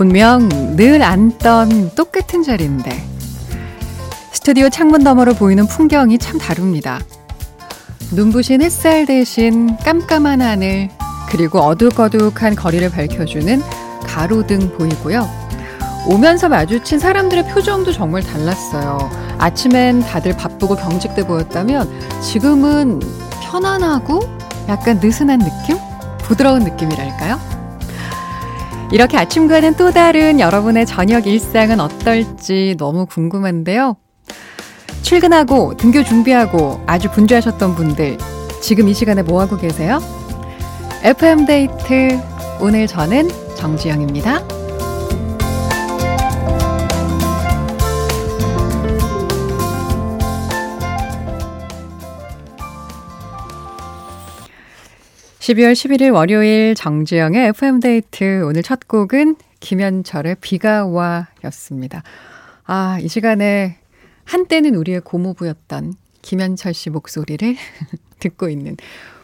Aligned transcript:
분명 0.00 0.48
늘 0.76 1.02
앉던 1.02 1.94
똑같은 1.94 2.42
자리인데 2.42 2.90
스튜디오 4.32 4.70
창문 4.70 5.02
너머로 5.02 5.34
보이는 5.34 5.66
풍경이 5.66 6.16
참 6.16 6.38
다릅니다. 6.38 6.98
눈부신 8.10 8.62
햇살 8.62 9.04
대신 9.04 9.76
깜깜한 9.76 10.40
하늘 10.40 10.88
그리고 11.28 11.58
어둑어둑한 11.58 12.56
거리를 12.56 12.88
밝혀주는 12.88 13.60
가로등 14.06 14.72
보이고요. 14.78 15.28
오면서 16.06 16.48
마주친 16.48 16.98
사람들의 16.98 17.48
표정도 17.48 17.92
정말 17.92 18.22
달랐어요. 18.22 19.10
아침엔 19.36 20.00
다들 20.00 20.34
바쁘고 20.34 20.76
경직돼 20.76 21.26
보였다면 21.26 21.86
지금은 22.22 23.00
편안하고 23.42 24.20
약간 24.66 24.98
느슨한 24.98 25.40
느낌? 25.40 25.76
부드러운 26.22 26.64
느낌이랄까요? 26.64 27.59
이렇게 28.92 29.16
아침과는 29.16 29.74
또 29.76 29.92
다른 29.92 30.40
여러분의 30.40 30.84
저녁 30.84 31.26
일상은 31.26 31.80
어떨지 31.80 32.74
너무 32.76 33.06
궁금한데요. 33.06 33.96
출근하고 35.02 35.76
등교 35.76 36.04
준비하고 36.04 36.82
아주 36.86 37.10
분주하셨던 37.10 37.74
분들 37.76 38.18
지금 38.60 38.88
이 38.88 38.94
시간에 38.94 39.22
뭐 39.22 39.40
하고 39.40 39.56
계세요? 39.56 40.00
FM 41.02 41.46
데이트 41.46 42.18
오늘 42.60 42.86
저는 42.86 43.28
정지영입니다. 43.56 44.59
12월 55.50 55.72
11일 55.72 56.14
월요일 56.14 56.76
정지영의 56.76 57.48
FM데이트. 57.48 58.44
오늘 58.44 58.62
첫 58.62 58.86
곡은 58.86 59.34
김현철의 59.58 60.36
비가 60.40 60.86
와 60.86 61.26
였습니다. 61.42 62.04
아, 62.64 62.98
이 63.00 63.08
시간에 63.08 63.78
한때는 64.24 64.76
우리의 64.76 65.00
고모부였던 65.00 65.94
김현철 66.22 66.72
씨 66.72 66.90
목소리를 66.90 67.56
듣고 68.20 68.48
있는 68.48 68.76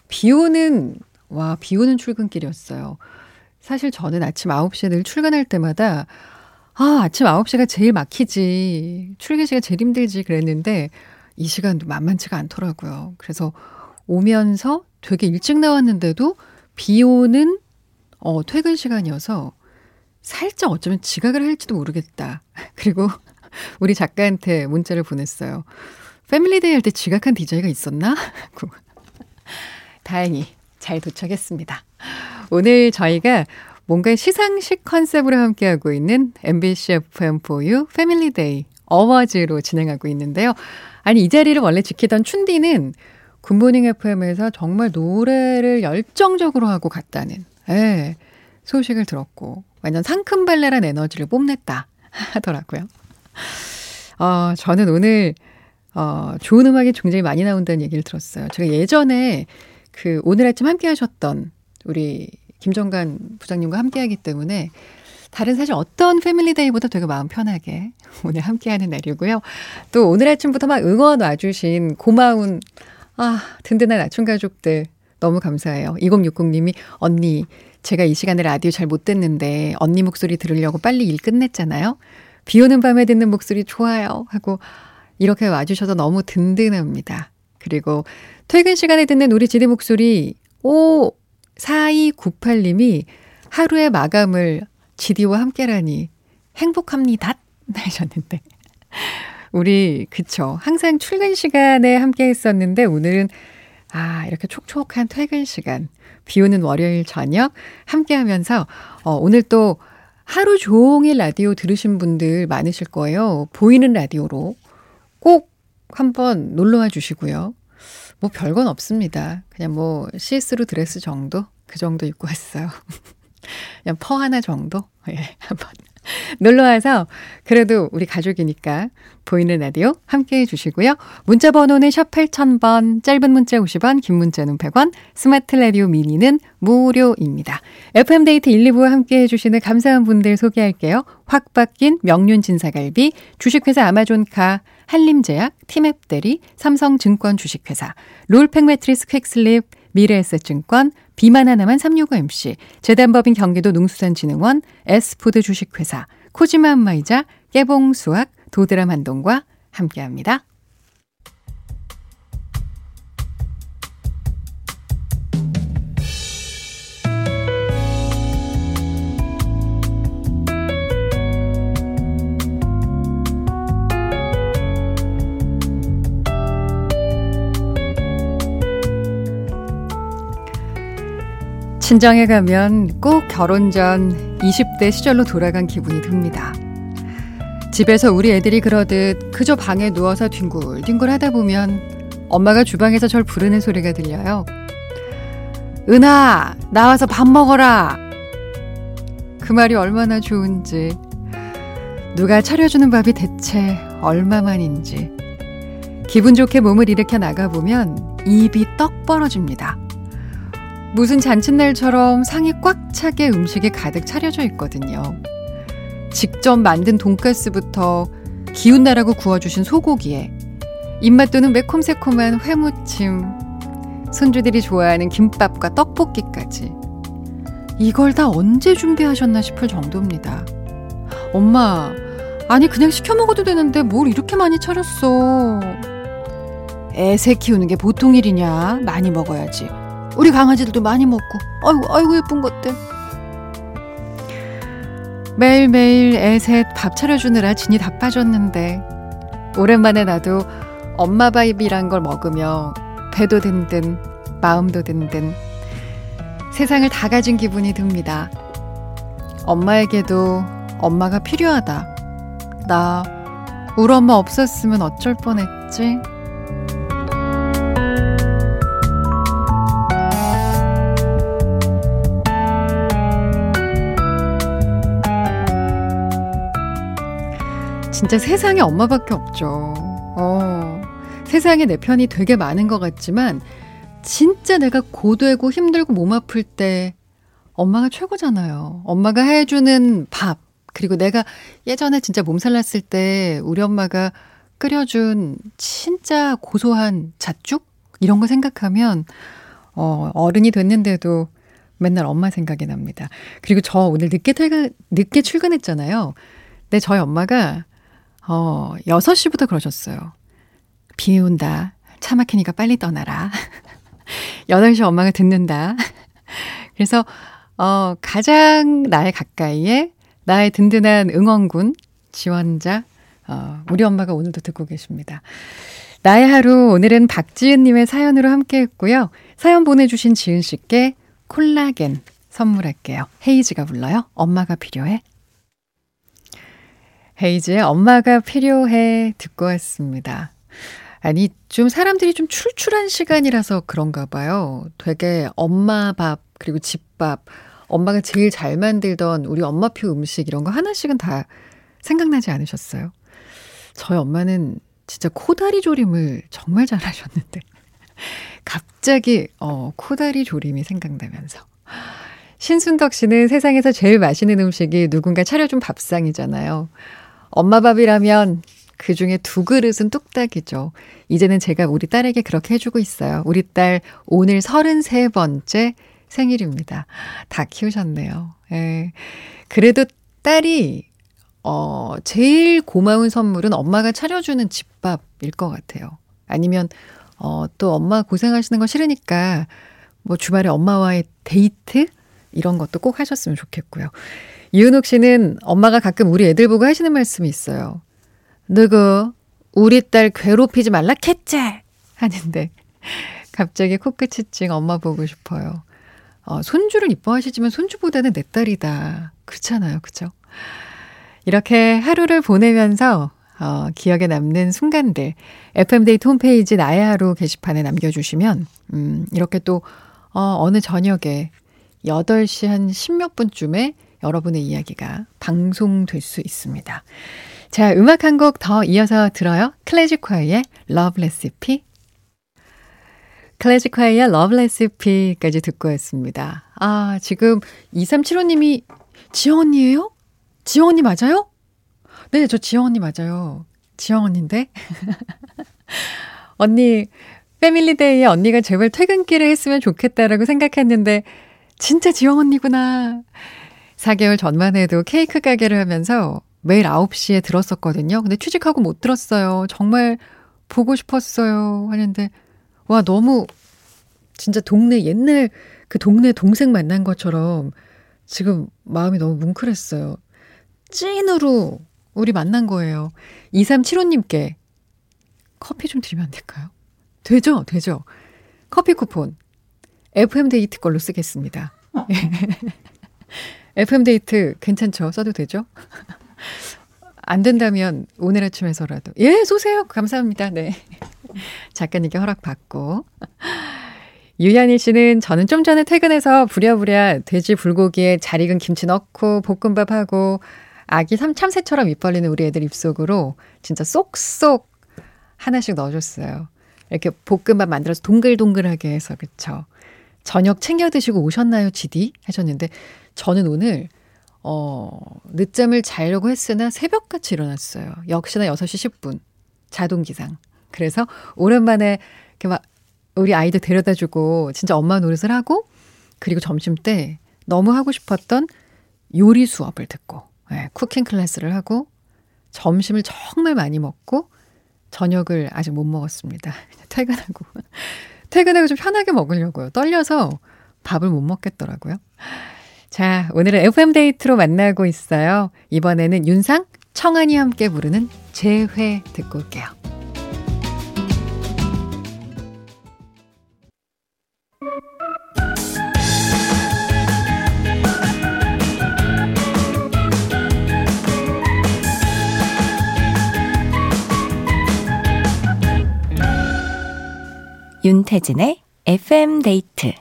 비 0.09 0.33
오는, 0.33 0.97
와, 1.29 1.57
비 1.61 1.77
오는 1.77 1.97
출근길이었어요. 1.97 2.99
사실 3.61 3.93
저는 3.93 4.25
아침 4.25 4.51
9시에 4.51 4.91
늘 4.91 5.05
출근할 5.05 5.45
때마다 5.45 6.07
아, 6.75 7.03
아침 7.05 7.27
9시가 7.27 7.69
제일 7.69 7.93
막히지. 7.93 9.15
출근 9.19 9.47
시간 9.47 9.63
제일 9.63 9.81
힘들지. 9.81 10.25
그랬는데 10.25 10.91
이 11.37 11.47
시간도 11.47 11.87
만만치가 11.87 12.37
않더라고요. 12.37 13.15
그래서 13.17 13.53
오면서 14.09 14.83
되게 15.07 15.29
일찍 15.29 15.59
나왔는데도 15.61 16.35
비 16.75 17.03
오는 17.03 17.59
어, 18.19 18.43
퇴근 18.45 18.75
시간이어서 18.75 19.53
살짝 20.21 20.73
어쩌면 20.73 21.01
지각을 21.01 21.43
할지도 21.43 21.77
모르겠다. 21.77 22.43
그리고 22.75 23.09
우리 23.79 23.95
작가한테 23.95 24.67
문자를 24.67 25.05
보냈어요. 25.05 25.65
Family 26.29 26.58
Day 26.58 26.73
할 26.73 26.81
때 26.83 26.91
지각한 26.91 27.35
DJ가 27.35 27.69
있었나? 27.69 28.17
다행히 30.03 30.47
잘 30.81 31.01
도착했습니다. 31.01 31.85
오늘 32.51 32.91
저희가 32.91 33.47
뭔가 33.87 34.17
시상식 34.17 34.85
concept으로 34.85 35.37
함께하고 35.37 35.93
있는 35.93 36.33
MBC 36.43 36.99
FM4U 36.99 37.89
Family 37.95 38.42
Day 38.42 38.65
Awards로 38.87 39.61
진행하고 39.61 40.09
있는데요. 40.09 40.53
아니, 41.03 41.23
이 41.23 41.29
자리를 41.29 41.61
원래 41.63 41.83
지키던 41.83 42.25
춘디는 42.25 42.95
굿모닝 43.47 43.85
FM에서 43.85 44.51
정말 44.51 44.91
노래를 44.93 45.83
열정적으로 45.83 46.67
하고 46.67 46.89
갔다는 46.89 47.45
예, 47.69 48.17
소식을 48.65 49.05
들었고 49.05 49.63
완전 49.83 50.03
상큼발랄한 50.03 50.83
에너지를 50.83 51.27
뽐냈다 51.27 51.87
하더라고요. 52.11 52.89
어, 54.19 54.55
저는 54.57 54.89
오늘 54.89 55.35
어, 55.95 56.35
좋은 56.41 56.67
음악이 56.67 56.91
굉장히 56.93 57.23
많이 57.23 57.45
나온다는 57.45 57.83
얘기를 57.83 58.03
들었어요. 58.03 58.49
제가 58.49 58.69
예전에 58.69 59.47
그 59.93 60.21
오늘 60.25 60.49
아침 60.49 60.67
함께 60.67 60.89
하셨던 60.89 61.53
우리 61.85 62.29
김정관 62.59 63.19
부장님과 63.39 63.79
함께 63.79 64.01
하기 64.01 64.17
때문에 64.17 64.71
다른 65.31 65.55
사실 65.55 65.73
어떤 65.73 66.19
패밀리데이보다 66.19 66.89
되게 66.89 67.07
마음 67.07 67.29
편하게 67.29 67.93
오늘 68.25 68.41
함께 68.41 68.71
하는 68.71 68.91
날이고요. 68.91 69.41
또 69.93 70.11
오늘 70.11 70.27
아침부터 70.29 70.67
막 70.67 70.79
응원 70.85 71.21
와주신 71.21 71.95
고마운 71.95 72.61
아, 73.17 73.41
든든한 73.63 74.01
아침 74.01 74.25
가족들 74.25 74.87
너무 75.21 75.41
감사해요. 75.41 75.95
2060님이 76.01 76.75
언니 76.99 77.45
제가 77.83 78.05
이 78.05 78.15
시간에 78.15 78.43
라디오 78.43 78.71
잘 78.71 78.87
못 78.87 79.05
듣는데 79.05 79.75
언니 79.79 80.03
목소리 80.03 80.37
들으려고 80.37 80.79
빨리 80.79 81.07
일 81.07 81.19
끝냈잖아요. 81.19 81.99
비 82.45 82.61
오는 82.61 82.81
밤에 82.81 83.05
듣는 83.05 83.31
목소리 83.31 83.65
좋아요 83.65 84.27
하고 84.29 84.59
이렇게 85.19 85.47
와주셔서 85.49 85.95
너무 85.95 86.23
든든합니다. 86.23 87.31
그리고 87.59 88.05
퇴근 88.49 88.77
시간에 88.77 89.07
듣는 89.07 89.33
우리 89.33 89.49
지대 89.49 89.67
목소리 89.67 90.35
오 90.63 91.13
4298님이 91.57 93.05
하루의 93.51 93.91
마감을 93.91 94.63
GD와 94.97 95.41
함께라니 95.41 96.11
행복합니다 96.57 97.39
하셨는데 97.75 98.41
우리 99.53 100.07
그쵸. 100.11 100.59
항상 100.61 100.99
출근 100.99 101.35
시간에 101.35 101.97
함께 101.97 102.29
했었는데 102.29 102.85
오늘은 102.85 103.29
아, 103.93 104.27
이렇게 104.27 104.47
촉촉한 104.47 105.09
퇴근 105.09 105.45
시간, 105.45 105.89
비 106.25 106.41
오는 106.41 106.63
월요일 106.63 107.05
저녁 107.05 107.53
함께 107.85 108.15
하면서 108.15 108.67
어, 109.05 109.15
오늘 109.15 109.43
또 109.43 109.79
하루 110.25 110.59
종일 110.59 111.19
라디오 111.19 111.55
들으신 111.55 111.99
분들 111.99 112.49
많으실 112.49 112.89
거예요. 112.89 113.49
보이는 113.53 113.93
라디오로 113.93 114.57
꼭 115.21 115.51
한번 115.91 116.57
놀러 116.57 116.79
와 116.79 116.89
주시고요. 116.89 117.55
뭐 118.19 118.31
별건 118.33 118.67
없습니다. 118.67 119.45
그냥 119.51 119.73
뭐 119.73 120.09
시스루 120.17 120.67
드레스 120.67 121.01
정도? 121.01 121.47
그 121.67 121.79
정도 121.79 122.07
입고 122.07 122.27
왔어요. 122.27 122.69
그냥 123.85 123.97
fur 124.01 124.17
하나 124.17 124.41
정도? 124.41 124.85
예, 125.09 125.37
한번 125.39 125.69
놀러 126.39 126.63
와서 126.63 127.07
그래도 127.45 127.89
우리 127.93 128.07
가족이니까 128.07 128.89
보이는 129.25 129.59
라디오 129.59 129.93
함께 130.07 130.41
해주시고요. 130.41 130.97
문자 131.25 131.51
번호는 131.51 131.91
샵 131.91 132.11
8000번, 132.11 133.03
짧은 133.03 133.31
문자 133.31 133.59
50원, 133.59 134.01
긴 134.01 134.17
문자는 134.17 134.57
100원, 134.59 134.93
스마트 135.15 135.57
라디오 135.57 135.89
미니는 135.89 136.39
무료입니다. 136.59 137.61
FM데이트 137.95 138.51
1, 138.51 138.73
2부와 138.73 138.89
함께 138.89 139.23
해주시는 139.23 139.61
감사한 139.61 140.05
분들 140.05 140.37
소개할게요. 140.37 141.05
확 141.27 141.53
바뀐 141.53 141.99
명륜 142.03 142.41
진사갈비, 142.41 143.13
주식회사 143.39 143.87
아마존카, 143.87 144.63
한림제약, 144.87 145.55
티맵대리, 145.67 146.41
삼성증권 146.57 147.37
주식회사, 147.37 147.95
롤팩 148.29 148.65
매트리스 148.65 149.07
퀵슬립, 149.09 149.65
미래에셋증권, 149.97 150.93
비만 151.17 151.49
하나만 151.49 151.79
365MC, 151.79 152.57
재단법인 152.83 153.35
경기도 153.35 153.73
농수산진흥원, 153.73 154.63
S푸드 154.87 155.43
주식회사, 155.43 156.07
코지마 156.33 156.71
안마이자, 156.71 157.25
깨봉수학, 157.53 158.31
도드람 158.51 158.91
한동과 158.91 159.45
함께합니다. 159.71 160.45
친정에 181.87 182.27
가면 182.27 183.01
꼭 183.01 183.29
결혼 183.29 183.71
전 183.71 184.41
20대 184.41 184.91
시절로 184.91 185.23
돌아간 185.23 185.69
기분이 185.69 186.03
듭니다. 186.03 186.53
집에서 187.71 188.13
우리 188.13 188.33
애들이 188.33 188.61
그러듯 188.61 189.31
그저 189.31 189.55
방에 189.55 189.91
누워서 189.91 190.29
뒹굴뒹굴 190.29 191.09
하다 191.09 191.31
보면 191.31 192.27
엄마가 192.29 192.65
주방에서 192.65 193.07
절 193.07 193.23
부르는 193.23 193.61
소리가 193.61 193.93
들려요. 193.93 194.45
은하, 195.89 196.57
나와서 196.73 197.07
밥 197.07 197.29
먹어라! 197.29 197.97
그 199.41 199.53
말이 199.53 199.77
얼마나 199.77 200.19
좋은지, 200.19 200.93
누가 202.17 202.43
차려주는 202.43 202.91
밥이 202.91 203.13
대체 203.13 203.79
얼마만인지, 204.01 205.13
기분 206.09 206.35
좋게 206.35 206.59
몸을 206.59 206.89
일으켜 206.89 207.19
나가보면 207.19 208.17
입이 208.27 208.77
떡 208.77 209.07
벌어집니다. 209.07 209.86
무슨 210.97 211.21
잔칫날처럼 211.21 212.25
상이 212.25 212.55
꽉 212.63 212.95
차게 212.95 213.29
음식이 213.29 213.69
가득 213.69 214.07
차려져 214.07 214.43
있거든요. 214.45 215.03
직접 216.11 216.57
만든 216.57 216.97
돈가스부터 216.97 218.07
기운 218.55 218.83
나라고 218.85 219.13
구워주신 219.13 219.63
소고기에 219.63 220.33
입맛 221.03 221.31
도는 221.33 221.53
매콤새콤한 221.53 222.41
회무침, 222.41 223.27
손주들이 224.11 224.63
좋아하는 224.63 225.11
김밥과 225.11 225.75
떡볶이까지 225.75 226.73
이걸 227.79 228.15
다 228.15 228.31
언제 228.31 228.73
준비하셨나 228.73 229.43
싶을 229.43 229.69
정도입니다. 229.69 230.47
엄마, 231.35 231.93
아니, 232.49 232.69
그냥 232.69 232.91
시켜 232.91 233.15
먹어도 233.15 233.45
되는데 233.45 233.83
뭘 233.83 234.09
이렇게 234.09 234.35
많이 234.35 234.59
차렸어. 234.59 235.61
애새 236.95 237.35
키우는 237.35 237.67
게 237.67 237.77
보통 237.77 238.15
일이냐? 238.15 238.81
많이 238.83 239.11
먹어야지. 239.11 239.69
우리 240.17 240.31
강아지들도 240.31 240.81
많이 240.81 241.07
먹고. 241.07 241.39
아이고, 241.63 241.95
아이고, 241.95 242.17
예쁜 242.17 242.41
것들. 242.41 242.73
매일매일 245.37 246.17
애셋 246.17 246.69
밥 246.75 246.97
차려주느라 246.97 247.55
진이 247.55 247.79
다 247.79 247.91
빠졌는데, 247.99 248.83
오랜만에 249.59 250.05
나도 250.05 250.41
엄마 250.97 251.29
밥이란 251.29 251.91
걸 251.91 252.01
먹으며 252.01 252.73
배도 253.13 253.41
든든, 253.41 253.99
마음도 254.41 254.83
든든, 254.83 255.35
세상을 256.55 256.89
다 256.89 257.09
가진 257.09 257.37
기분이 257.37 257.75
듭니다. 257.75 258.31
엄마에게도 259.45 260.43
엄마가 260.79 261.19
필요하다. 261.19 261.97
나, 262.67 263.03
우리 263.77 263.93
엄마 263.93 264.15
없었으면 264.15 264.81
어쩔 264.81 265.15
뻔했지? 265.15 265.99
진짜 277.97 278.19
세상에 278.19 278.61
엄마밖에 278.61 279.15
없죠. 279.15 279.73
어, 280.19 280.83
세상에 281.25 281.65
내 281.65 281.79
편이 281.79 282.09
되게 282.09 282.37
많은 282.37 282.69
것 282.69 282.79
같지만, 282.79 283.41
진짜 284.03 284.59
내가 284.59 284.83
고되고 284.91 285.51
힘들고 285.51 285.95
몸 285.95 286.13
아플 286.13 286.43
때 286.43 286.95
엄마가 287.55 287.89
최고잖아요. 287.89 288.83
엄마가 288.85 289.23
해주는 289.23 290.09
밥, 290.11 290.37
그리고 290.75 290.97
내가 290.97 291.25
예전에 291.67 292.01
진짜 292.01 292.23
몸살 292.23 292.53
났을 292.53 292.83
때 292.83 293.41
우리 293.43 293.63
엄마가 293.63 294.13
끓여준 294.59 295.39
진짜 295.57 296.37
고소한 296.39 297.15
잣죽? 297.19 297.65
이런 298.01 298.21
거 298.21 298.27
생각하면, 298.27 299.07
어, 299.73 300.11
어른이 300.13 300.51
됐는데도 300.51 301.29
맨날 301.79 302.05
엄마 302.05 302.29
생각이 302.29 302.67
납니다. 302.67 303.09
그리고 303.41 303.63
저 303.63 303.87
오늘 303.87 304.11
늦게 304.13 304.35
퇴근, 304.35 304.69
늦게 304.91 305.23
출근했잖아요. 305.23 306.13
근데 306.65 306.79
저희 306.79 306.99
엄마가 306.99 307.65
어, 308.29 308.75
6시부터 308.87 309.49
그러셨어요. 309.49 310.13
비 310.97 311.19
온다. 311.19 311.75
차 312.01 312.15
막히니까 312.15 312.53
빨리 312.53 312.77
떠나라. 312.77 313.31
8시 314.49 314.83
엄마가 314.83 315.11
듣는다. 315.11 315.77
그래서, 316.75 317.05
어, 317.57 317.95
가장 318.01 318.83
나의 318.85 319.13
가까이에 319.13 319.93
나의 320.25 320.51
든든한 320.51 321.11
응원군, 321.11 321.75
지원자, 322.13 322.85
어, 323.29 323.63
우리 323.71 323.85
엄마가 323.85 324.13
오늘도 324.15 324.41
듣고 324.41 324.67
계십니다. 324.67 325.23
나의 326.03 326.29
하루, 326.29 326.71
오늘은 326.73 327.07
박지은님의 327.09 327.87
사연으로 327.87 328.29
함께 328.29 328.61
했고요. 328.61 329.11
사연 329.37 329.65
보내주신 329.65 330.15
지은 330.15 330.43
씨께 330.43 330.95
콜라겐 331.27 332.01
선물할게요. 332.31 333.07
헤이즈가 333.27 333.65
불러요. 333.65 334.05
엄마가 334.15 334.55
필요해. 334.55 335.03
헤이즈의 337.23 337.61
엄마가 337.61 338.21
필요해 338.21 339.15
듣고 339.17 339.47
왔습니다. 339.47 340.33
아니, 341.01 341.29
좀 341.49 341.69
사람들이 341.69 342.15
좀 342.15 342.29
출출한 342.29 342.89
시간이라서 342.89 343.63
그런가 343.67 344.07
봐요. 344.07 344.67
되게 344.77 345.29
엄마 345.37 345.93
밥, 345.93 346.21
그리고 346.39 346.59
집밥, 346.59 347.25
엄마가 347.69 348.01
제일 348.01 348.31
잘 348.31 348.57
만들던 348.57 349.25
우리 349.25 349.43
엄마표 349.43 349.91
음식 349.91 350.29
이런 350.29 350.45
거 350.45 350.51
하나씩은 350.51 350.99
다 350.99 351.27
생각나지 351.81 352.31
않으셨어요? 352.31 352.93
저희 353.73 353.99
엄마는 353.99 354.59
진짜 354.87 355.09
코다리 355.13 355.63
조림을 355.63 356.23
정말 356.31 356.67
잘하셨는데. 356.67 357.41
갑자기, 358.45 359.29
어, 359.41 359.73
코다리 359.77 360.25
조림이 360.25 360.65
생각나면서. 360.65 361.41
신순덕 362.39 362.93
씨는 362.93 363.29
세상에서 363.29 363.73
제일 363.73 363.99
맛있는 363.99 364.39
음식이 364.41 364.89
누군가 364.89 365.25
차려준 365.25 365.61
밥상이잖아요. 365.61 366.69
엄마 367.31 367.61
밥이라면 367.61 368.43
그 368.77 368.95
중에 368.95 369.19
두 369.19 369.45
그릇은 369.45 369.91
뚝딱이죠. 369.91 370.73
이제는 371.09 371.39
제가 371.39 371.67
우리 371.67 371.87
딸에게 371.87 372.23
그렇게 372.23 372.55
해주고 372.55 372.79
있어요. 372.79 373.23
우리 373.25 373.43
딸 373.43 373.81
오늘 374.07 374.41
33번째 374.41 375.75
생일입니다. 376.09 376.87
다 377.29 377.45
키우셨네요. 377.45 378.35
예. 378.53 378.93
그래도 379.49 379.85
딸이, 380.23 380.87
어, 381.43 381.95
제일 382.05 382.63
고마운 382.63 383.11
선물은 383.11 383.53
엄마가 383.53 383.93
차려주는 383.93 384.49
집밥일 384.49 385.31
것 385.37 385.49
같아요. 385.49 385.99
아니면, 386.27 386.69
어, 387.19 387.47
또 387.59 387.75
엄마 387.75 388.03
고생하시는 388.03 388.59
거 388.59 388.67
싫으니까, 388.67 389.47
뭐 390.03 390.17
주말에 390.17 390.49
엄마와의 390.49 391.05
데이트? 391.25 391.87
이런 392.33 392.59
것도 392.59 392.79
꼭 392.81 393.01
하셨으면 393.01 393.35
좋겠고요. 393.37 393.89
이은옥 394.53 394.87
씨는 394.87 395.39
엄마가 395.43 395.81
가끔 395.81 396.13
우리 396.13 396.27
애들 396.27 396.49
보고 396.49 396.65
하시는 396.65 396.93
말씀이 396.93 397.29
있어요. 397.29 397.83
누구 398.49 399.13
우리 399.53 399.83
딸 399.83 400.11
괴롭히지 400.11 400.71
말라 400.71 400.95
캣째 400.95 401.63
하는데 401.97 402.51
갑자기 403.33 403.77
코끝이 403.77 404.25
찡 404.31 404.51
엄마 404.51 404.79
보고 404.79 405.05
싶어요. 405.07 405.63
어, 406.25 406.43
손주를 406.43 406.91
이뻐하시지만 406.91 407.51
손주보다는 407.51 408.13
내 408.13 408.23
딸이다. 408.31 409.13
그렇잖아요. 409.25 409.79
그죠? 409.81 410.11
이렇게 411.25 411.79
하루를 411.79 412.21
보내면서 412.21 413.11
어, 413.39 413.69
기억에 413.75 414.07
남는 414.07 414.53
순간들 414.53 415.15
FM데이트 415.55 416.09
홈페이지 416.09 416.57
나의 416.57 416.83
하루 416.83 417.15
게시판에 417.15 417.63
남겨주시면 417.63 418.47
음, 418.75 419.07
이렇게 419.13 419.39
또 419.39 419.63
어, 420.13 420.37
어느 420.41 420.61
저녁에 420.61 421.31
8시 421.85 422.47
한 422.47 422.69
10몇 422.69 423.15
분쯤에 423.15 423.75
여러분의 424.07 424.43
이야기가 424.43 425.07
방송될 425.21 426.01
수 426.01 426.21
있습니다. 426.21 426.83
자, 427.51 427.73
음악 427.73 428.05
한 428.05 428.17
곡 428.17 428.39
더 428.39 428.65
이어서 428.65 429.09
들어요. 429.13 429.53
클래식화의 429.65 430.43
Love 430.71 431.03
Recipe. 431.03 431.63
클래식화의 433.39 433.99
Love 434.01 434.37
Recipe까지 434.37 435.41
듣고 435.41 435.69
왔습니다. 435.69 436.45
아, 436.59 436.99
지금 437.03 437.41
2375님이 437.75 438.63
지영 439.13 439.39
언니예요? 439.41 439.91
지영 440.45 440.69
언니 440.69 440.83
맞아요? 440.83 441.29
네, 442.13 442.27
저 442.27 442.39
지영 442.39 442.65
언니 442.65 442.79
맞아요. 442.79 443.45
지영 443.77 444.05
언니인데? 444.05 444.49
언니, 446.39 446.87
패밀리데이에 447.41 448.07
언니가 448.07 448.41
제발 448.41 448.71
퇴근길에 448.71 449.29
했으면 449.29 449.61
좋겠다라고 449.61 450.25
생각했는데, 450.25 451.03
진짜 451.59 451.93
지영 451.93 452.19
언니구나. 452.19 453.03
4개월 453.77 454.19
전만 454.19 454.57
해도 454.57 454.83
케이크 454.83 455.21
가게를 455.21 455.59
하면서 455.59 456.23
매일 456.41 456.65
9시에 456.65 457.23
들었었거든요. 457.23 458.03
근데 458.03 458.17
취직하고 458.17 458.61
못 458.61 458.81
들었어요. 458.81 459.47
정말 459.49 459.99
보고 460.49 460.77
싶었어요. 460.77 461.69
하는데, 461.71 462.11
와, 462.69 462.83
너무, 462.83 463.27
진짜 464.17 464.41
동네, 464.41 464.85
옛날 464.85 465.29
그 465.69 465.79
동네 465.79 466.13
동생 466.13 466.53
만난 466.53 466.85
것처럼 466.85 467.51
지금 468.07 468.47
마음이 468.63 468.99
너무 468.99 469.17
뭉클했어요. 469.17 469.97
찐으로 470.71 471.61
우리 471.95 472.13
만난 472.13 472.47
거예요. 472.47 472.91
2375님께 473.35 474.35
커피 475.41 475.69
좀 475.69 475.81
드리면 475.81 476.05
안 476.05 476.11
될까요? 476.11 476.51
되죠? 477.03 477.45
되죠? 477.45 477.85
커피 478.51 478.75
쿠폰. 478.75 479.17
FM데이트 479.95 480.61
걸로 480.61 480.79
쓰겠습니다. 480.79 481.53
FM데이트 483.57 484.35
괜찮죠? 484.41 484.93
써도 484.93 485.13
되죠? 485.13 485.47
안 487.03 487.23
된다면 487.23 487.87
오늘 487.99 488.25
아침에서라도. 488.25 488.93
예, 488.99 489.25
쏘세요. 489.25 489.65
감사합니다. 489.65 490.31
네. 490.31 490.55
작가님께 491.55 491.99
허락받고. 491.99 492.85
유현일 494.19 494.59
씨는 494.59 495.01
저는 495.01 495.27
좀 495.27 495.45
전에 495.45 495.63
퇴근해서 495.65 496.27
부랴부랴 496.27 497.01
돼지 497.01 497.35
불고기에 497.35 497.99
잘 497.99 498.21
익은 498.23 498.39
김치 498.39 498.67
넣고 498.67 499.21
볶음밥하고 499.21 500.21
아기 500.67 500.97
삼 500.97 501.15
참새처럼 501.15 501.69
입 501.69 501.81
벌리는 501.81 502.09
우리 502.09 502.25
애들 502.25 502.43
입속으로 502.43 503.17
진짜 503.43 503.63
쏙쏙 503.63 504.51
하나씩 505.17 505.55
넣어줬어요. 505.55 506.29
이렇게 506.71 506.91
볶음밥 507.05 507.49
만들어서 507.49 507.83
동글동글하게 507.83 508.71
해서 508.71 508.97
그쵸. 508.97 509.45
저녁 510.03 510.41
챙겨 510.41 510.71
드시고 510.71 511.01
오셨나요, 511.03 511.51
지디? 511.51 511.93
하셨는데 512.05 512.49
저는 512.97 513.29
오늘 513.29 513.69
어, 514.25 514.81
늦잠을 515.05 515.63
자려고 515.63 516.11
했으나 516.11 516.51
새벽같이 516.51 517.15
일어났어요. 517.15 517.73
역시나 517.89 518.27
6시 518.27 518.71
10분. 518.71 518.99
자동 519.51 519.83
기상. 519.83 520.17
그래서 520.51 520.87
오랜만에 521.15 521.79
이렇게 522.11 522.27
막 522.27 522.43
우리 522.97 523.15
아이들 523.15 523.39
데려다 523.39 523.75
주고 523.75 524.33
진짜 524.33 524.57
엄마 524.57 524.81
노릇을 524.81 525.13
하고 525.13 525.47
그리고 526.01 526.19
점심 526.19 526.57
때 526.57 526.99
너무 527.27 527.53
하고 527.53 527.71
싶었던 527.71 528.27
요리 528.97 529.27
수업을 529.27 529.67
듣고 529.67 530.03
네, 530.31 530.49
쿠킹 530.55 530.85
클래스를 530.85 531.35
하고 531.35 531.69
점심을 532.33 532.83
정말 532.83 533.35
많이 533.35 533.59
먹고 533.59 534.11
저녁을 534.71 535.31
아직 535.33 535.53
못 535.53 535.65
먹었습니다. 535.65 536.35
퇴근하고. 536.69 537.25
퇴근하고 538.11 538.47
좀 538.47 538.57
편하게 538.57 538.93
먹으려고요. 538.93 539.51
떨려서 539.51 540.19
밥을 540.65 540.91
못 540.91 541.01
먹겠더라고요. 541.01 541.77
자, 542.71 543.09
오늘은 543.15 543.41
FM데이트로 543.41 544.17
만나고 544.17 544.67
있어요. 544.67 545.31
이번에는 545.51 546.07
윤상, 546.07 546.45
청한이 546.75 547.17
함께 547.17 547.49
부르는 547.49 547.89
재회 548.13 548.83
듣고 548.93 549.19
올게요. 549.19 549.45
윤태진의 567.65 568.43
FM 568.67 569.23
데이트 569.23 569.73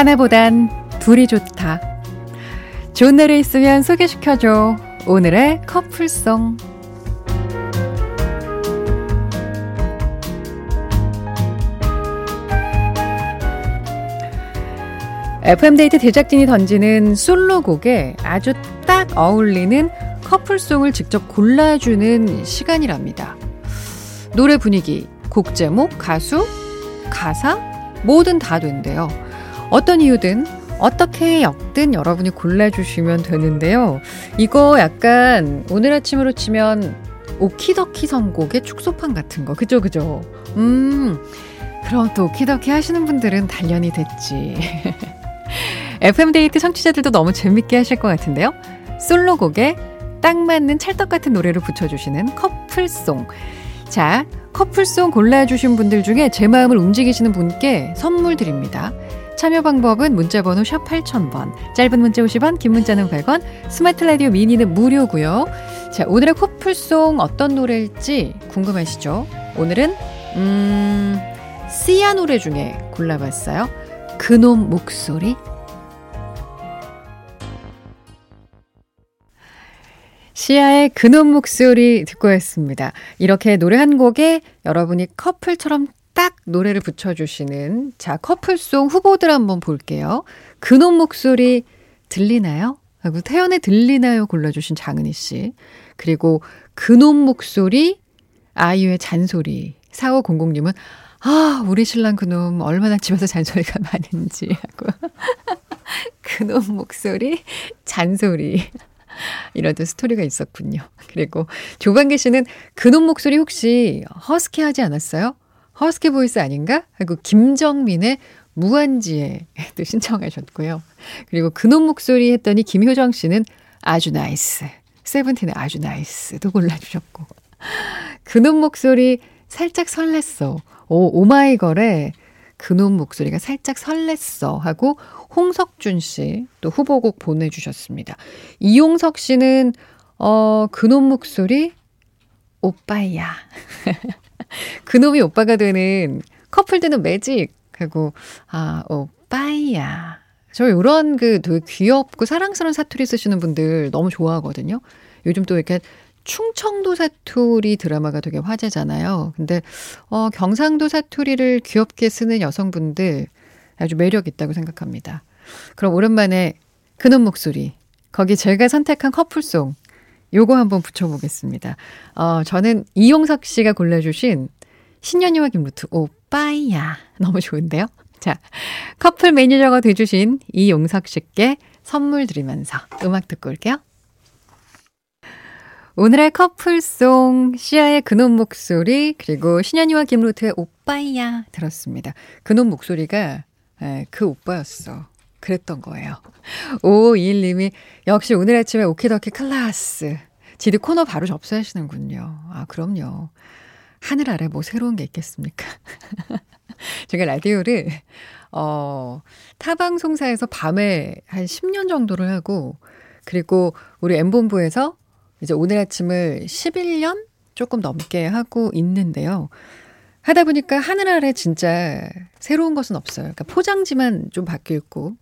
하나보단 0.00 0.70
둘이 0.98 1.26
좋다. 1.26 1.78
좋은 2.94 3.16
날에 3.16 3.38
있으면 3.38 3.82
소개시켜줘. 3.82 4.76
오늘의 5.06 5.60
커플송. 5.66 6.56
FM데이트 15.42 15.98
제작진이 15.98 16.46
던지는 16.46 17.14
솔로곡에 17.14 18.16
아주 18.22 18.54
딱 18.86 19.14
어울리는 19.18 19.90
커플송을 20.24 20.92
직접 20.92 21.28
골라주는 21.28 22.46
시간이랍니다. 22.46 23.36
노래 24.34 24.56
분위기, 24.56 25.06
곡 25.28 25.54
제목, 25.54 25.90
가수, 25.98 26.46
가사, 27.10 27.58
뭐든 28.04 28.38
다 28.38 28.58
된대요. 28.58 29.08
어떤 29.70 30.00
이유든 30.00 30.46
어떻게 30.78 31.42
엮든 31.42 31.94
여러분이 31.94 32.30
골라주시면 32.30 33.22
되는데요. 33.22 34.00
이거 34.38 34.78
약간 34.78 35.64
오늘 35.70 35.92
아침으로 35.92 36.32
치면 36.32 36.96
오키더키 37.38 38.06
선곡의 38.06 38.62
축소판 38.62 39.14
같은 39.14 39.44
거. 39.44 39.54
그죠, 39.54 39.80
그죠? 39.80 40.22
음, 40.56 41.18
그럼 41.86 42.10
또 42.14 42.26
오키더키 42.26 42.70
하시는 42.70 43.04
분들은 43.04 43.46
단련이 43.46 43.92
됐지. 43.92 44.56
FM데이트 46.00 46.58
청취자들도 46.58 47.10
너무 47.10 47.32
재밌게 47.32 47.76
하실 47.76 47.96
것 47.98 48.08
같은데요. 48.08 48.52
솔로곡에 49.00 49.76
딱 50.20 50.36
맞는 50.36 50.78
찰떡 50.78 51.08
같은 51.08 51.32
노래를 51.32 51.62
붙여주시는 51.62 52.34
커플송. 52.34 53.26
자, 53.88 54.24
커플송 54.52 55.10
골라주신 55.10 55.76
분들 55.76 56.02
중에 56.02 56.30
제 56.30 56.46
마음을 56.46 56.76
움직이시는 56.76 57.32
분께 57.32 57.92
선물 57.96 58.36
드립니다. 58.36 58.92
참여 59.40 59.62
방법은 59.62 60.14
문자번호 60.14 60.64
샵 60.64 60.84
8000번, 60.84 61.54
짧은 61.74 61.98
문자 61.98 62.20
50원, 62.20 62.58
긴 62.58 62.72
문자는 62.72 63.08
100원, 63.08 63.42
스마트 63.70 64.04
라디오 64.04 64.28
미니는 64.28 64.74
무료고요. 64.74 65.46
자, 65.94 66.04
오늘의 66.06 66.34
커플송 66.34 67.20
어떤 67.20 67.54
노래일지 67.54 68.34
궁금하시죠? 68.48 69.26
오늘은 69.56 69.94
음, 70.36 71.18
씨야 71.70 72.12
노래 72.12 72.36
중에 72.36 72.76
골라봤어요. 72.90 73.70
그놈 74.18 74.68
목소리 74.68 75.34
시아의 80.34 80.90
그놈 80.90 81.28
목소리 81.28 82.04
듣고 82.04 82.28
왔습니다. 82.28 82.92
이렇게 83.18 83.56
노래 83.56 83.78
한 83.78 83.96
곡에 83.96 84.42
여러분이 84.66 85.16
커플처럼 85.16 85.86
딱 86.20 86.36
노래를 86.44 86.82
붙여주시는 86.82 87.94
자 87.96 88.18
커플송 88.18 88.88
후보들 88.88 89.30
한번 89.30 89.58
볼게요. 89.58 90.22
그놈 90.58 90.98
목소리 90.98 91.64
들리나요? 92.10 92.76
하고 92.98 93.22
태연의 93.22 93.60
들리나요 93.60 94.26
골라주신 94.26 94.76
장은희 94.76 95.14
씨. 95.14 95.54
그리고 95.96 96.42
그놈 96.74 97.16
목소리 97.16 98.02
아이유의 98.52 98.98
잔소리 98.98 99.76
4500님은 99.92 100.74
아 101.20 101.64
우리 101.66 101.86
신랑 101.86 102.16
그놈 102.16 102.60
얼마나 102.60 102.98
집에서 102.98 103.26
잔소리가 103.26 103.78
많은지 103.90 104.50
하고 104.50 104.92
그놈 106.20 106.76
목소리 106.76 107.42
잔소리 107.86 108.62
이런 109.54 109.74
스토리가 109.74 110.22
있었군요. 110.22 110.82
그리고 111.08 111.46
조반기 111.78 112.18
씨는 112.18 112.44
그놈 112.74 113.04
목소리 113.04 113.38
혹시 113.38 114.04
허스키 114.28 114.60
하지 114.60 114.82
않았어요? 114.82 115.34
허스키 115.78 116.10
voice 116.10 116.38
아닌가? 116.38 116.84
하고 116.92 117.16
김정민의 117.22 118.18
무한지애도 118.54 119.84
신청하셨고요. 119.84 120.82
그리고 121.28 121.50
그놈 121.50 121.84
목소리 121.84 122.32
했더니 122.32 122.62
김효정 122.62 123.12
씨는 123.12 123.44
아주 123.82 124.10
nice. 124.10 124.64
세븐틴의 125.04 125.54
아주 125.56 125.78
nice도 125.78 126.50
골라주셨고. 126.50 127.26
그놈 128.24 128.56
목소리 128.56 129.20
살짝 129.48 129.86
설렜어. 129.86 130.60
오, 130.88 131.20
오마이걸의 131.20 132.12
그놈 132.56 132.96
목소리가 132.96 133.38
살짝 133.38 133.76
설렜어 133.76 134.58
하고 134.58 134.98
홍석준 135.34 136.00
씨 136.00 136.46
또 136.60 136.68
후보곡 136.68 137.18
보내주셨습니다. 137.18 138.16
이용석 138.58 139.18
씨는 139.18 139.72
어 140.18 140.66
그놈 140.70 141.04
목소리 141.04 141.72
오빠야. 142.60 143.34
그놈이 144.84 145.20
오빠가 145.20 145.56
되는 145.56 146.22
커플되는 146.50 147.02
매직 147.02 147.52
하고 147.78 148.12
아 148.48 148.84
오빠야. 148.88 150.18
저 150.52 150.68
이런 150.68 151.16
그 151.16 151.40
되게 151.40 151.60
귀엽고 151.66 152.26
사랑스러운 152.26 152.72
사투리 152.72 153.06
쓰시는 153.06 153.38
분들 153.38 153.90
너무 153.90 154.10
좋아하거든요. 154.10 154.80
요즘 155.26 155.44
또 155.44 155.54
이렇게 155.54 155.80
충청도 156.24 156.96
사투리 156.96 157.76
드라마가 157.76 158.20
되게 158.20 158.38
화제잖아요. 158.38 159.32
근데 159.36 159.62
어 160.08 160.28
경상도 160.30 160.88
사투리를 160.88 161.60
귀엽게 161.60 162.08
쓰는 162.08 162.40
여성분들 162.40 163.26
아주 163.78 163.96
매력 163.96 164.28
있다고 164.28 164.52
생각합니다. 164.52 165.22
그럼 165.76 165.94
오랜만에 165.94 166.54
그놈 166.98 167.22
목소리 167.22 167.74
거기 168.12 168.36
제가 168.36 168.68
선택한 168.68 169.12
커플송 169.12 169.74
요거 170.32 170.56
한번 170.56 170.82
붙여보겠습니다. 170.82 171.76
어, 172.14 172.42
저는 172.44 172.84
이용석 172.94 173.44
씨가 173.44 173.72
골라주신 173.72 174.48
신현희와 175.00 175.48
김루트 175.48 175.86
오빠야 175.90 176.96
너무 177.18 177.40
좋은데요. 177.40 177.86
자 178.20 178.38
커플 178.98 179.32
매니저가 179.32 179.80
돼주신 179.80 180.40
이용석 180.52 181.08
씨께 181.08 181.56
선물 181.82 182.26
드리면서 182.26 182.78
음악 183.04 183.28
듣고 183.28 183.48
올게요. 183.50 183.80
오늘의 185.96 186.30
커플송 186.30 187.56
씨야의 187.56 188.02
그놈 188.02 188.32
목소리 188.36 189.14
그리고 189.18 189.60
신현희와 189.60 190.04
김루트의 190.04 190.54
오빠야 190.56 191.44
들었습니다. 191.52 192.14
그놈 192.42 192.70
목소리가 192.70 193.44
에, 193.82 194.06
그 194.10 194.26
오빠였어. 194.26 195.09
그랬던 195.40 195.80
거예요. 195.80 196.16
5521님이 196.82 197.72
역시 198.06 198.34
오늘 198.34 198.56
아침에 198.56 198.84
오키더키 198.84 199.30
클라스. 199.30 200.18
지디 200.58 200.78
코너 200.78 201.04
바로 201.04 201.26
접수하시는군요. 201.26 202.38
아, 202.52 202.66
그럼요. 202.68 203.30
하늘 204.00 204.30
아래 204.30 204.48
뭐 204.48 204.62
새로운 204.62 204.96
게 204.96 205.04
있겠습니까? 205.04 205.66
제가 207.08 207.24
라디오를, 207.24 207.88
어, 208.52 209.22
타방송사에서 209.58 210.46
밤에 210.46 211.16
한 211.26 211.44
10년 211.44 211.88
정도를 211.88 212.30
하고, 212.30 212.76
그리고 213.24 213.74
우리 214.00 214.16
엠본부에서 214.16 214.96
이제 215.42 215.54
오늘 215.54 215.78
아침을 215.78 216.42
11년 216.44 217.26
조금 217.54 217.80
넘게 217.80 218.26
하고 218.26 218.70
있는데요. 218.74 219.48
하다 220.22 220.44
보니까 220.44 220.78
하늘 220.78 221.08
아래 221.08 221.32
진짜 221.32 222.08
새로운 222.38 222.74
것은 222.74 222.96
없어요. 222.96 223.24
그러니까 223.24 223.44
포장지만 223.44 224.28
좀 224.30 224.44
바뀌었고, 224.44 225.16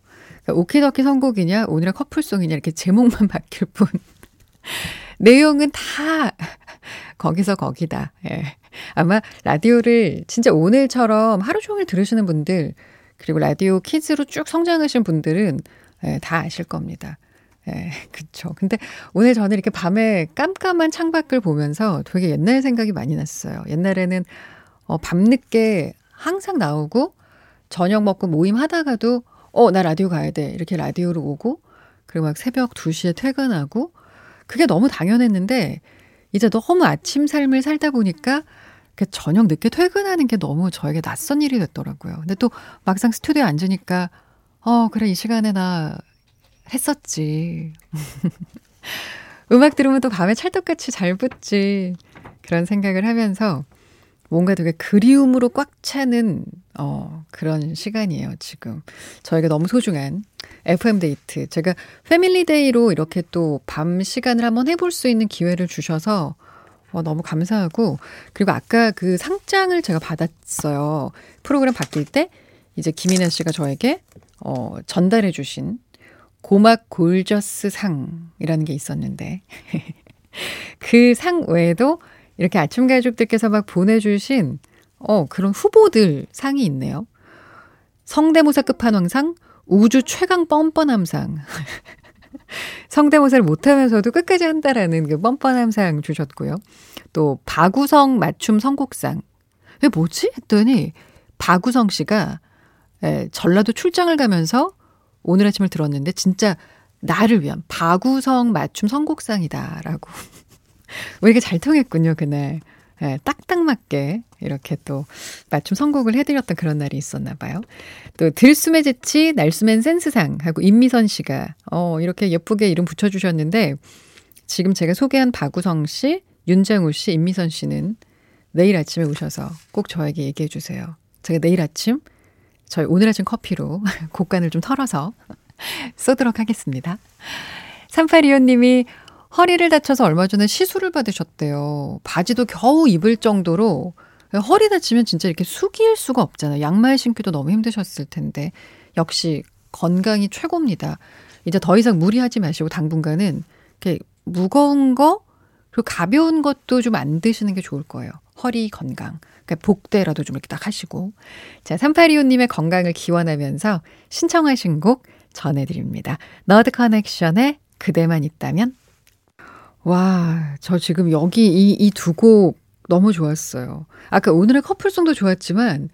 그러니까 0.49 0.55
오키더키 0.55 1.03
선곡이냐, 1.03 1.67
오늘의 1.69 1.93
커플송이냐, 1.93 2.55
이렇게 2.55 2.71
제목만 2.71 3.29
바뀔 3.29 3.69
뿐. 3.73 3.87
내용은 5.19 5.71
다 5.71 6.33
거기서 7.19 7.57
거기다. 7.57 8.13
예. 8.31 8.57
아마 8.95 9.21
라디오를 9.45 10.25
진짜 10.27 10.53
오늘처럼 10.53 11.41
하루 11.41 11.61
종일 11.61 11.85
들으시는 11.85 12.25
분들, 12.25 12.75
그리고 13.19 13.39
라디오 13.39 13.81
키즈로 13.81 14.25
쭉 14.25 14.49
성장하신 14.49 15.05
분들은 15.05 15.61
예, 16.05 16.19
다 16.23 16.39
아실 16.39 16.65
겁니다. 16.65 17.19
예, 17.69 17.91
그쵸. 18.13 18.55
근데 18.57 18.79
오늘 19.13 19.35
저는 19.35 19.53
이렇게 19.53 19.69
밤에 19.69 20.29
깜깜한 20.35 20.91
창밖을 20.91 21.41
보면서 21.41 22.03
되게 22.07 22.31
옛날 22.31 22.63
생각이 22.63 22.93
많이 22.93 23.17
났어요. 23.17 23.65
옛날에는 23.69 24.25
어, 24.85 24.97
밤늦게 24.97 25.93
항상 26.13 26.57
나오고 26.57 27.15
저녁 27.69 28.05
먹고 28.05 28.29
모임 28.29 28.57
하다가도 28.57 29.23
어, 29.59 29.73
나 29.73 29.83
라디오 29.83 30.09
가야 30.09 30.31
돼. 30.31 30.53
이렇게 30.53 30.77
라디오로 30.77 31.21
오고 31.21 31.61
그리고 32.07 32.27
막 32.27 32.37
새벽 32.37 32.75
2시에 32.75 33.13
퇴근하고 33.17 33.93
그게 34.47 34.67
너무 34.67 34.89
당연했는데 34.89 35.81
이제 36.31 36.49
너무 36.49 36.85
아침 36.85 37.27
삶을 37.27 37.63
살다 37.63 37.91
보니까 37.91 38.45
그 38.95 39.07
저녁 39.11 39.49
늦게 39.49 39.69
퇴근하는 39.69 40.29
게 40.29 40.37
너무 40.37 40.71
저에게 40.71 41.01
낯선 41.01 41.43
일이 41.43 41.59
됐더라고요. 41.59 42.19
근데 42.21 42.37
또 42.37 42.53
막상 42.85 43.11
스튜디오에 43.11 43.45
앉으니까 43.45 44.11
어, 44.61 44.89
그래, 44.93 45.09
이 45.09 45.17
시간에 45.17 45.51
나 45.51 45.99
했었지. 46.73 47.73
음악 49.51 49.75
들으면 49.75 50.01
또 50.01 50.09
밤에 50.09 50.35
찰떡같이 50.35 50.93
잘 50.93 51.17
붙지. 51.17 51.95
그런 52.43 52.65
생각을 52.65 53.05
하면서 53.05 53.65
뭔가 54.29 54.55
되게 54.55 54.73
그리움으로 54.73 55.49
꽉 55.49 55.71
차는 55.83 56.45
어, 56.79 57.25
그런 57.31 57.75
시간이에요, 57.75 58.35
지금. 58.39 58.83
저에게 59.23 59.49
너무 59.49 59.67
소중한 59.69 60.23
FM데이트. 60.67 61.47
제가 61.49 61.75
Family 62.09 62.54
Day로 62.54 62.93
이렇게 62.93 63.23
또 63.31 63.61
밤 63.67 64.03
시간을 64.03 64.45
한번 64.45 64.69
해볼 64.69 64.93
수 64.93 65.09
있는 65.09 65.29
기회를 65.29 65.67
주셔서 65.67 66.35
어, 66.93 67.03
너무 67.03 67.23
감사하고, 67.23 67.99
그리고 68.33 68.53
아까 68.53 68.91
그 68.93 69.19
상장을 69.19 69.81
제가 69.83 69.99
받았어요. 69.99 71.11
프로그램 71.43 71.75
바뀔 71.75 72.05
때, 72.07 72.31
이제 72.77 72.91
김인아 72.91 73.29
씨가 73.29 73.51
저에게, 73.53 74.01
어, 74.41 74.77
전달해 74.87 75.31
주신 75.31 75.79
고막 76.41 76.87
골저스 76.89 77.69
상이라는 77.71 78.65
게 78.65 78.73
있었는데, 78.73 79.43
그 80.79 81.15
상 81.15 81.45
외에도 81.49 82.01
이렇게 82.39 82.59
아침 82.59 82.87
가족들께서 82.87 83.49
막 83.49 83.67
보내주신 83.67 84.59
어, 84.99 85.27
그런 85.27 85.53
후보들 85.53 86.27
상이 86.33 86.65
있네요. 86.65 87.07
성대모사 88.05 88.63
끝판왕상, 88.63 89.35
우주 89.67 90.03
최강 90.03 90.47
뻔뻔함상. 90.47 91.37
성대모사를 92.89 93.43
못하면서도 93.45 94.11
끝까지 94.11 94.45
한다라는 94.45 95.09
그 95.09 95.21
뻔뻔함상 95.21 96.03
주셨고요. 96.03 96.57
또 97.13 97.39
바구성 97.45 98.19
맞춤 98.19 98.59
선곡상. 98.59 99.21
왜 99.83 99.89
뭐지? 99.95 100.33
했더니 100.37 100.93
바구성 101.37 101.89
씨가 101.91 102.41
에, 103.03 103.29
전라도 103.31 103.73
출장을 103.73 104.17
가면서 104.17 104.73
오늘 105.23 105.47
아침을 105.47 105.69
들었는데 105.69 106.13
진짜 106.13 106.57
나를 107.01 107.43
위한 107.43 107.63
바구성 107.69 108.53
맞춤 108.53 108.89
선곡상이다라고. 108.89 110.11
왜 111.23 111.31
이렇게 111.31 111.41
잘 111.41 111.59
통했군요, 111.59 112.15
그날. 112.17 112.61
예, 113.01 113.19
딱딱 113.23 113.61
맞게 113.63 114.23
이렇게 114.41 114.77
또 114.85 115.05
맞춤 115.51 115.77
선곡을 115.77 116.15
해드렸던 116.17 116.57
그런 116.57 116.79
날이 116.79 116.97
있었나 116.97 117.35
봐요. 117.35 117.61
또 118.17 118.31
들숨의 118.31 118.83
재치, 118.83 119.33
날숨엔 119.33 119.83
센스상 119.83 120.39
하고 120.43 120.63
임미선 120.63 121.07
씨가 121.07 121.55
어, 121.71 122.01
이렇게 122.01 122.31
예쁘게 122.31 122.69
이름 122.69 122.85
붙여주셨는데 122.85 123.77
지금 124.47 124.75
제가 124.75 124.95
소개한 124.95 125.31
박우성 125.31 125.87
씨, 125.87 126.23
윤장우 126.49 126.91
씨, 126.93 127.13
임미선 127.13 127.51
씨는 127.51 127.97
내일 128.51 128.77
아침에 128.77 129.05
오셔서 129.05 129.51
꼭 129.71 129.89
저에게 129.89 130.25
얘기해 130.25 130.49
주세요. 130.49 130.97
제가 131.23 131.39
내일 131.39 131.61
아침 131.61 132.01
저희 132.67 132.87
오늘 132.87 133.09
아침 133.09 133.25
커피로 133.25 133.83
곡간을 134.13 134.51
좀 134.51 134.61
털어서 134.61 135.13
쏘도록 135.97 136.39
하겠습니다. 136.41 136.99
3825님이 137.91 138.87
허리를 139.37 139.69
다쳐서 139.69 140.05
얼마 140.05 140.27
전에 140.27 140.47
시술을 140.47 140.91
받으셨대요. 140.91 142.01
바지도 142.05 142.45
겨우 142.47 142.89
입을 142.89 143.17
정도로 143.19 143.95
허리 144.49 144.69
다치면 144.69 145.05
진짜 145.05 145.29
이렇게 145.29 145.45
숙일 145.45 145.97
수가 145.97 146.23
없잖아요. 146.23 146.61
양말 146.61 146.99
신기도 146.99 147.31
너무 147.31 147.51
힘드셨을 147.51 148.07
텐데 148.07 148.53
역시 148.97 149.43
건강이 149.73 150.29
최고입니다. 150.29 150.99
이제 151.45 151.59
더 151.59 151.77
이상 151.79 151.99
무리하지 151.99 152.41
마시고 152.41 152.69
당분간은 152.69 153.43
이렇게 153.81 153.99
무거운 154.25 154.95
거 154.95 155.21
그리고 155.71 155.85
가벼운 155.85 156.43
것도 156.43 156.83
좀 156.83 156.95
안 156.95 157.21
드시는 157.21 157.55
게 157.55 157.61
좋을 157.61 157.83
거예요. 157.83 158.13
허리 158.43 158.69
건강. 158.69 159.19
그러니까 159.45 159.67
복대라도 159.67 160.25
좀 160.25 160.35
이렇게 160.35 160.47
딱 160.49 160.67
하시고. 160.67 161.13
자, 161.65 161.77
3825님의 161.77 162.49
건강을 162.49 162.93
기원하면서 162.93 163.83
신청하신 164.09 164.81
곡 164.81 165.05
전해드립니다. 165.33 166.19
너드 166.45 166.71
커넥션의 166.71 167.59
그대만 167.79 168.25
있다면 168.25 168.75
와, 169.85 170.55
저 170.61 170.79
지금 170.79 171.11
여기 171.11 171.47
이, 171.47 171.73
이 171.73 171.91
두 171.91 172.13
곡 172.13 172.59
너무 172.89 173.13
좋았어요. 173.13 173.87
아까 174.11 174.33
오늘의 174.33 174.63
커플송도 174.63 175.15
좋았지만, 175.15 175.89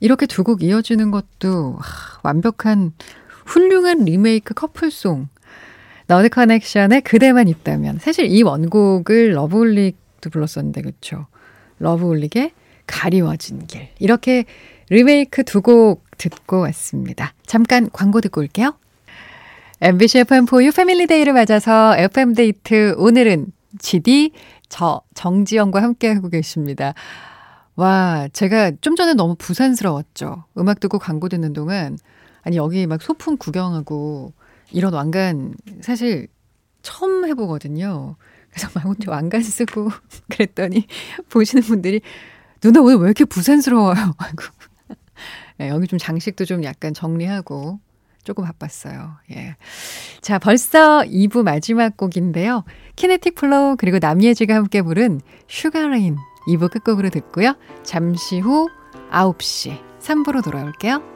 이렇게 0.00 0.26
두 0.26 0.44
곡 0.44 0.62
이어지는 0.62 1.10
것도 1.10 1.76
하, 1.80 2.20
완벽한 2.22 2.92
훌륭한 3.46 4.04
리메이크 4.04 4.54
커플송. 4.54 5.28
너드 6.06 6.28
커넥션의 6.28 7.00
그대만 7.02 7.48
있다면. 7.48 7.98
사실 7.98 8.26
이 8.26 8.42
원곡을 8.42 9.32
러브홀릭도 9.34 10.30
불렀었는데, 10.30 10.82
그쵸? 10.82 11.26
러브홀릭의 11.78 12.52
가리워진 12.86 13.66
길. 13.66 13.88
이렇게 13.98 14.44
리메이크 14.90 15.44
두 15.44 15.62
곡 15.62 16.04
듣고 16.18 16.60
왔습니다. 16.60 17.32
잠깐 17.46 17.88
광고 17.90 18.20
듣고 18.20 18.42
올게요. 18.42 18.74
MBC 19.80 20.22
FM4U 20.22 20.74
Family 20.74 21.01
Day를 21.01 21.32
맞아서 21.32 21.96
FM데이트 21.96 22.94
오늘은 22.96 23.46
GD 23.80 24.32
저 24.68 25.02
정지영과 25.14 25.82
함께하고 25.82 26.28
계십니다. 26.28 26.94
와, 27.76 28.28
제가 28.32 28.72
좀 28.80 28.94
전에 28.94 29.14
너무 29.14 29.34
부산스러웠죠. 29.34 30.44
음악 30.58 30.78
듣고 30.78 30.98
광고 30.98 31.28
듣는 31.28 31.52
동안 31.52 31.98
아니 32.42 32.56
여기 32.56 32.86
막 32.86 33.02
소품 33.02 33.36
구경하고 33.36 34.32
이런 34.70 34.94
왕관 34.94 35.54
사실 35.80 36.28
처음 36.82 37.26
해보거든요. 37.26 38.16
그래서 38.50 38.68
막 38.74 38.84
혼자 38.84 39.10
왕관 39.10 39.42
쓰고 39.42 39.90
그랬더니 40.30 40.86
보시는 41.30 41.64
분들이 41.64 42.00
누나 42.60 42.80
오늘 42.80 42.96
왜 42.98 43.04
이렇게 43.06 43.24
부산스러워요? 43.24 43.94
하고 44.18 44.44
네, 45.58 45.68
여기 45.68 45.88
좀 45.88 45.98
장식도 45.98 46.44
좀 46.44 46.62
약간 46.62 46.94
정리하고 46.94 47.80
조금 48.24 48.44
바빴어요. 48.44 49.12
예. 49.32 49.56
자, 50.20 50.38
벌써 50.38 51.02
2부 51.02 51.44
마지막 51.44 51.96
곡인데요. 51.96 52.64
키네틱 52.96 53.34
플로우 53.34 53.76
그리고 53.78 53.98
남예지가 54.00 54.54
함께 54.54 54.82
부른 54.82 55.20
슈가레인 55.48 56.16
2부 56.48 56.70
끝곡으로 56.70 57.10
듣고요. 57.10 57.56
잠시 57.82 58.40
후 58.40 58.68
9시 59.10 59.80
3부로 60.00 60.42
돌아올게요. 60.42 61.13